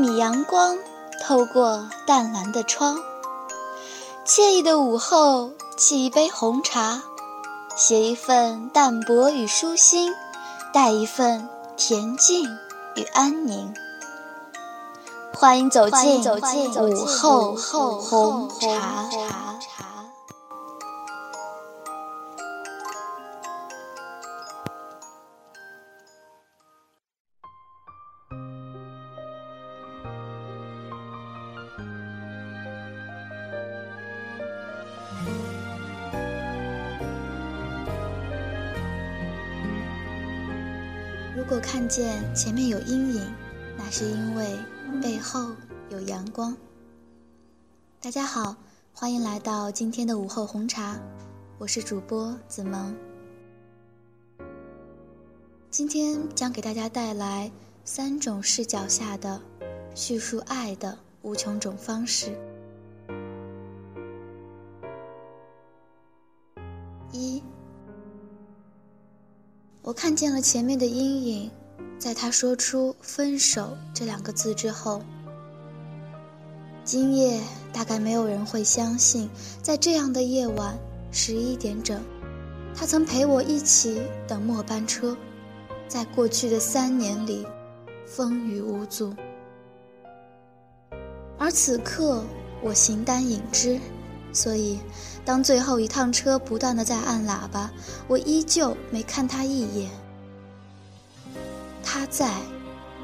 [0.00, 0.78] 米阳光
[1.22, 2.96] 透过淡蓝的窗，
[4.24, 7.02] 惬意的午后，沏一杯红茶，
[7.76, 10.14] 写一份淡泊与舒心，
[10.72, 11.46] 带一份
[11.76, 12.48] 恬静
[12.96, 13.74] 与安宁。
[15.34, 19.06] 欢迎走进午后红茶。
[41.90, 43.34] 见前面有阴影，
[43.76, 44.56] 那是因为
[45.02, 45.50] 背后
[45.88, 46.56] 有阳光。
[48.00, 48.54] 大家好，
[48.94, 50.96] 欢迎来到今天的午后红茶，
[51.58, 52.96] 我是主播子萌。
[55.68, 57.50] 今天将给大家带来
[57.84, 59.42] 三种视角下的
[59.96, 62.38] 叙述爱的无穷种方式。
[67.10, 67.42] 一。
[69.82, 71.50] 我看见了前面的阴影，
[72.00, 75.02] 在他说出“分手”这两个字之后。
[76.82, 77.38] 今夜
[77.74, 79.28] 大概没有人会相信，
[79.60, 80.74] 在这样的夜晚，
[81.12, 82.02] 十一点整，
[82.74, 85.14] 他曾陪我一起等末班车。
[85.86, 87.46] 在过去的三年里，
[88.06, 89.14] 风雨无阻。
[91.36, 92.24] 而此刻，
[92.62, 93.78] 我形单影只。
[94.32, 94.78] 所以，
[95.22, 97.70] 当最后一趟车不断的在按喇叭，
[98.08, 99.90] 我依旧没看他一眼。
[102.10, 102.28] 在，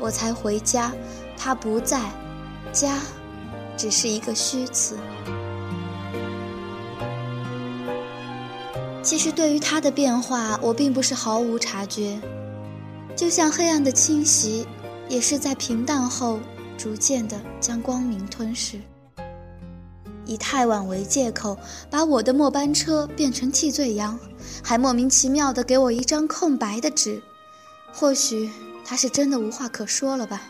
[0.01, 0.91] 我才回家；
[1.39, 2.01] 他不在，
[2.73, 2.99] 家，
[3.77, 4.99] 只是一个虚词。
[9.03, 12.19] 其实，对于他的变化，我并不是毫无察觉。
[13.15, 14.67] 就像黑暗的侵袭，
[15.09, 16.41] 也是在平淡后，
[16.77, 18.81] 逐渐的将光明吞噬。
[20.25, 21.57] 以太晚为借口，
[21.89, 24.19] 把我的末班车变成替罪羊，
[24.61, 27.23] 还莫名其妙的给我一张空白的纸。
[27.95, 28.51] 或许
[28.87, 30.43] 他是真的无话可说了吧？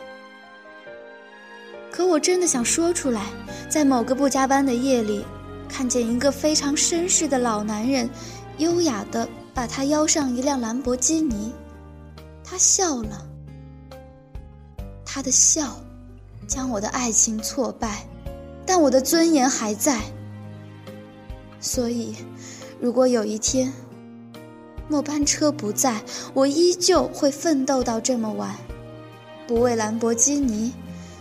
[1.91, 3.25] 可我真的想说出来，
[3.67, 5.25] 在某个不加班的夜里，
[5.67, 8.07] 看见一个非常绅士的老男人，
[8.59, 11.51] 优雅地把他邀上一辆兰博基尼，
[12.43, 13.27] 他笑了，
[15.03, 15.75] 他的笑，
[16.47, 18.05] 将我的爱情挫败。
[18.63, 20.01] 但我的尊严还在，
[21.59, 22.15] 所以，
[22.81, 23.71] 如果有一天
[24.89, 26.01] 末班车不在，
[26.33, 28.55] 我依旧会奋斗到这么晚，
[29.45, 30.71] 不为兰博基尼，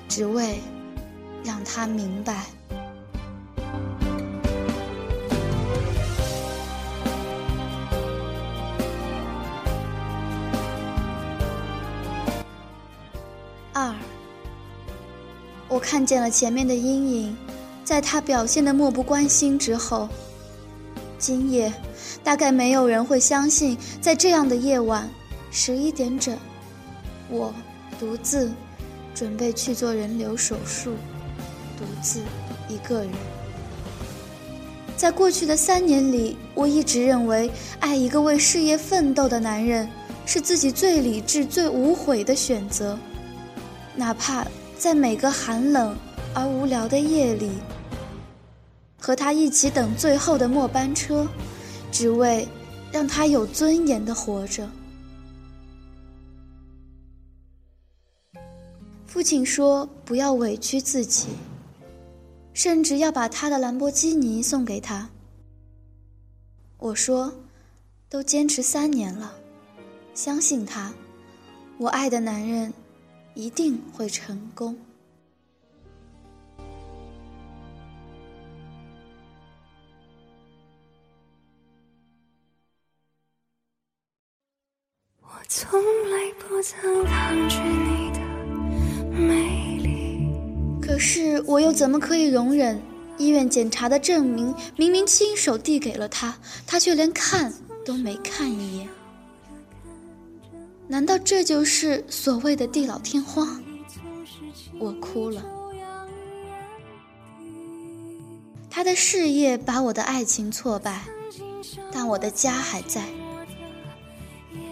[0.09, 0.61] 只为
[1.43, 2.47] 让他明白。
[13.73, 13.93] 二。
[15.69, 17.37] 我看见了前面的阴影，
[17.85, 20.09] 在他表现的漠不关心之后，
[21.19, 21.71] 今夜
[22.23, 25.09] 大概没有人会相信，在这样的夜晚，
[25.51, 26.37] 十一点整，
[27.29, 27.53] 我
[27.99, 28.51] 独自
[29.15, 30.95] 准备去做人流手术，
[31.79, 32.23] 独自
[32.69, 33.11] 一个人。
[34.97, 37.51] 在过去的三年里，我一直认为，
[37.81, 39.89] 爱一个为事业奋斗的男人，
[40.25, 42.99] 是自己最理智、最无悔的选择，
[43.95, 44.47] 哪怕。
[44.79, 45.97] 在每个寒冷
[46.35, 47.51] 而无聊的夜里，
[48.99, 51.27] 和他一起等最后的末班车，
[51.97, 52.47] 只为
[52.93, 54.71] 让他有尊严的活着。
[59.07, 61.29] 父亲说：“不要委屈自己，
[62.53, 65.09] 甚至要把他的兰博基尼送给他。”
[66.77, 67.33] 我说
[68.11, 69.35] ：“都坚持三年了，
[70.13, 70.93] 相信他，
[71.79, 72.71] 我爱的男人。”
[73.35, 74.77] 一定会成功。
[85.49, 88.21] 从来不曾抗拒你的
[89.17, 90.29] 美丽，
[90.83, 92.83] 可是我又怎么可以容忍
[93.17, 97.53] 医院检查的证明明明亲手递给了他，他却连看
[97.85, 98.89] 都没看一眼？
[100.89, 103.63] 难道这就是所谓的地老天荒？
[104.81, 105.45] 我哭了。
[108.69, 111.03] 他的事业把我的爱情挫败，
[111.93, 113.05] 但我的家还在。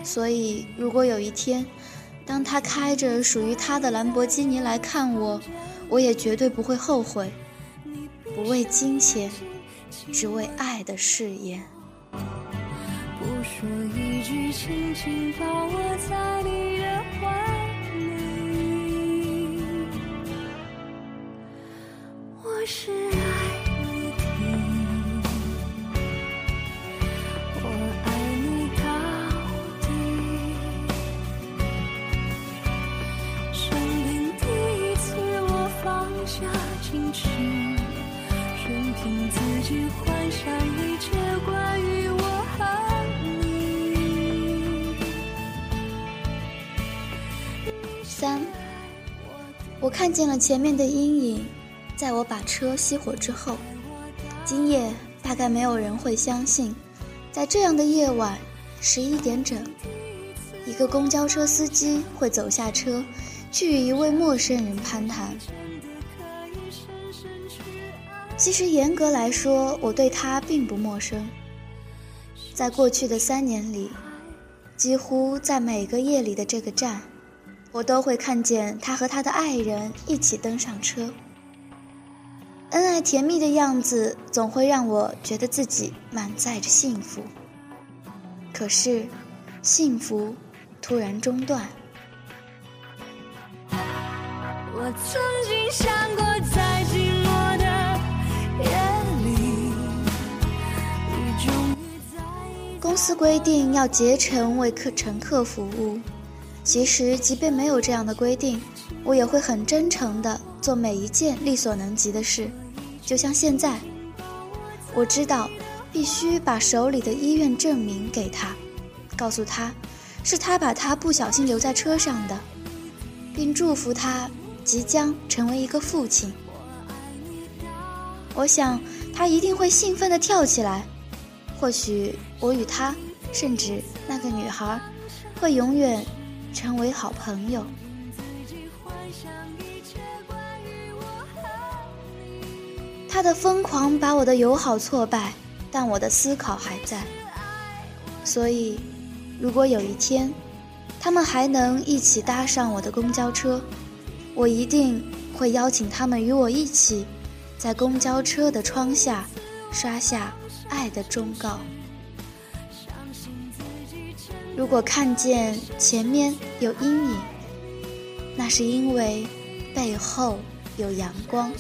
[0.05, 1.65] 所以，如果有一天，
[2.27, 5.41] 当他开着属于他的兰博基尼来看我，
[5.89, 7.33] 我也绝对不会后悔。
[8.37, 9.31] 不为金钱，
[10.13, 11.63] 只为爱的誓言。
[12.11, 15.73] 不说一句，轻轻抱我
[16.09, 16.85] 在你的
[17.21, 17.25] 怀
[17.95, 17.99] 里。
[22.43, 22.94] 我是。
[49.95, 51.47] 看见了前面的阴影，
[51.97, 53.57] 在我把车熄火之后。
[54.45, 54.93] 今夜
[55.23, 56.75] 大概没有人会相信，
[57.31, 58.37] 在这样的夜晚，
[58.81, 59.57] 十一点整，
[60.67, 63.05] 一个公交车司机会走下车，
[63.53, 65.39] 去与一位陌生人攀谈。
[68.37, 71.25] 其实严格来说，我对他并不陌生。
[72.53, 73.91] 在过去的三年里，
[74.77, 77.01] 几乎在每个夜里的这个站，
[77.75, 81.13] 我都会看见他和他的爱人一起登上车。
[82.71, 87.25] 恩爱甜蜜的样子，总会让我觉得自己满载着幸福。
[88.53, 89.05] 可是，
[89.61, 90.37] 幸福
[90.81, 91.67] 突然中断。
[93.71, 96.25] 我曾经想过，
[96.55, 97.65] 在寂寞的
[98.63, 98.71] 夜
[99.25, 99.29] 里，
[101.11, 101.83] 你终于
[102.15, 102.23] 在。
[102.81, 105.99] 公司规定要竭诚为客乘客服务，
[106.65, 108.61] 其实即便没有这样的规定，
[109.05, 112.51] 我也会很真诚的做每一件力所能及的事。
[113.05, 113.79] 就像现在，
[114.95, 115.49] 我知道
[115.93, 118.57] 必须把手里的医院证明给他，
[119.15, 119.71] 告诉他
[120.25, 122.41] 是他把他不小心留在车上的，
[123.35, 124.29] 并祝福他
[124.65, 126.33] 即将成为一个父亲。
[128.35, 128.81] 我想
[129.13, 130.85] 他一定会兴奋地跳起来。
[131.61, 132.95] 或许我与他，
[133.33, 134.81] 甚至那个女孩，
[135.41, 136.05] 会永远
[136.55, 137.67] 成为好朋友。
[143.09, 145.33] 他的疯狂把我的友好挫败，
[145.71, 147.03] 但我的思考还在。
[148.25, 148.81] 所以，
[149.41, 150.33] 如果有一天，
[150.99, 153.61] 他们还能一起搭上我的公交车，
[154.35, 155.05] 我一定
[155.37, 157.05] 会邀请他们与我一起，
[157.59, 159.27] 在公交车的窗下，
[159.71, 160.35] 刷下
[160.69, 161.61] 爱的忠告。
[164.57, 167.17] 如果看见前面有阴影，
[168.37, 169.27] 那是因为
[169.75, 170.39] 背后
[170.77, 171.51] 有阳光。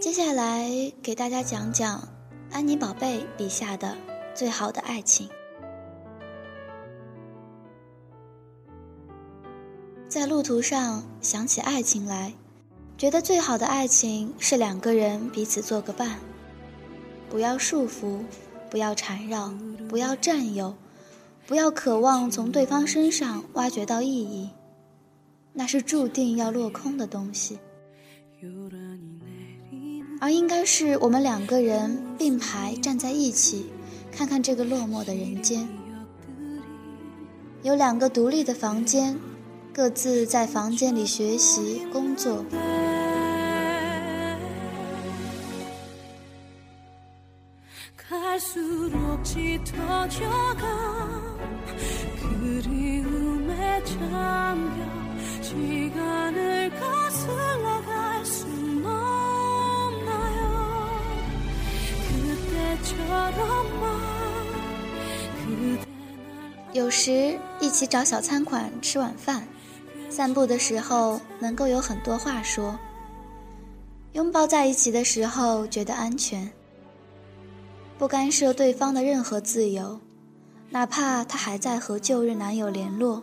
[0.00, 0.70] 接下来
[1.02, 2.08] 给大家讲讲
[2.52, 3.96] 安妮宝贝笔下的
[4.32, 5.28] 最好的爱情。
[10.08, 12.32] 在路途上想起爱情来，
[12.96, 16.20] 觉得最好的爱情是两个人彼此做个伴，
[17.28, 18.20] 不要束缚，
[18.70, 19.52] 不要缠绕，
[19.88, 20.76] 不要占有，
[21.44, 24.48] 不要渴望从对方身上挖掘到意义，
[25.52, 27.58] 那是注定要落空的东西。
[28.40, 29.17] 有了你
[30.20, 33.66] 而应该是我们两个人并排站在一起，
[34.10, 35.68] 看看这个落寞的人间。
[37.62, 39.16] 有两个独立的房间，
[39.72, 42.44] 各自在房间里学习工作。
[66.72, 69.46] 有时一起找小餐馆吃晚饭，
[70.08, 72.78] 散步的时候能够有很多话说。
[74.12, 76.50] 拥抱在一起的时候觉得安全，
[77.98, 80.00] 不干涉对方的任何自由，
[80.70, 83.22] 哪怕他还在和旧日男友联络。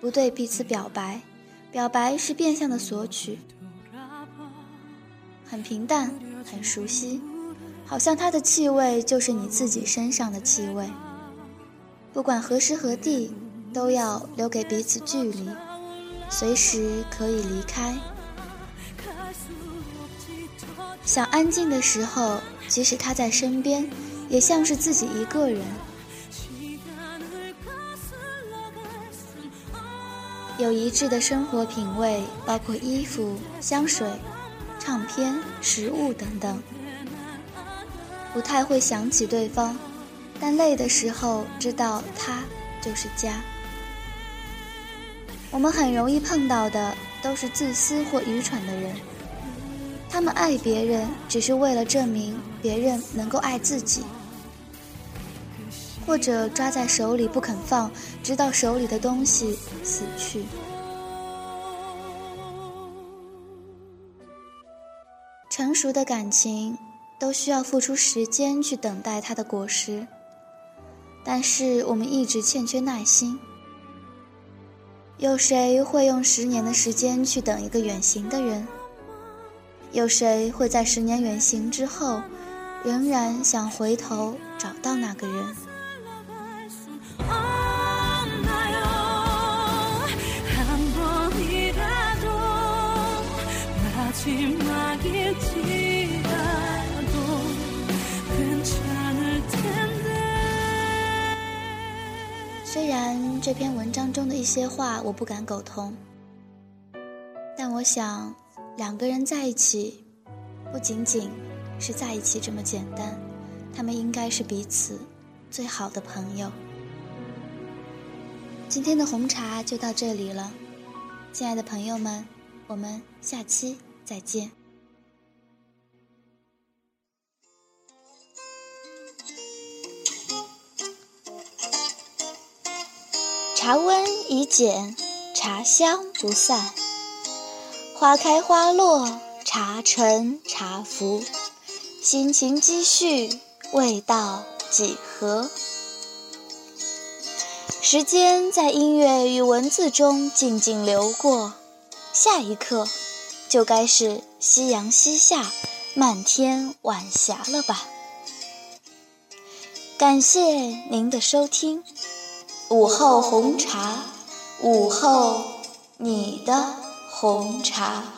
[0.00, 1.20] 不对彼此表白，
[1.72, 3.38] 表白是变相的索取。
[5.44, 6.12] 很平淡，
[6.44, 7.20] 很熟悉。
[7.88, 10.86] 好像它的气味就是你自己身上的气味。
[12.12, 13.32] 不管何时何地，
[13.72, 15.48] 都要留给彼此距离，
[16.28, 17.96] 随时可以离开。
[21.02, 23.88] 想安静的时候，即使他在身边，
[24.28, 25.62] 也像是自己一个人。
[30.58, 34.06] 有一致的生活品味，包括衣服、香水。
[34.78, 36.62] 唱片、食物等等。
[38.38, 39.76] 不太会想起对方，
[40.38, 42.44] 但累的时候知道他
[42.80, 43.34] 就是家。
[45.50, 48.94] 我们很容易碰到的都是自私或愚蠢的人，
[50.08, 54.04] 他们爱别人只是为了证明别人能够爱自己，
[56.06, 57.90] 或者抓在手里不肯放，
[58.22, 60.44] 直到手里的东西死去。
[65.50, 66.78] 成熟的感情。
[67.18, 70.06] 都需要付出时间去等待它的果实，
[71.24, 73.38] 但是我们一直欠缺耐心。
[75.18, 78.66] 有谁会用十年的时间去等一个远行的人？
[79.90, 82.22] 有谁会在十年远行之后，
[82.84, 85.56] 仍然想回头找到那个人？
[103.58, 105.92] 篇文章中的一些话我不敢苟同，
[107.56, 108.32] 但我想，
[108.76, 110.04] 两个人在一起，
[110.72, 111.28] 不仅仅
[111.80, 113.18] 是在一起这么简单，
[113.74, 115.00] 他们应该是彼此
[115.50, 116.52] 最好的朋友。
[118.68, 120.52] 今天的红茶就到这里了，
[121.32, 122.24] 亲爱的朋友们，
[122.68, 124.48] 我们下期再见。
[133.68, 134.96] 茶温已减，
[135.34, 136.72] 茶香不散。
[137.94, 141.22] 花开花落，茶沉茶浮，
[142.02, 143.28] 心情积蓄，
[143.72, 145.50] 味道几何？
[147.82, 151.52] 时间在音乐与文字中静静流过，
[152.14, 152.88] 下一刻
[153.50, 155.52] 就该是夕阳西下，
[155.92, 157.86] 漫天晚霞了吧？
[159.98, 160.40] 感谢
[160.88, 161.84] 您的收听。
[162.70, 163.96] 午后红茶，
[164.62, 165.42] 午后
[165.96, 166.66] 你的
[167.10, 168.17] 红茶。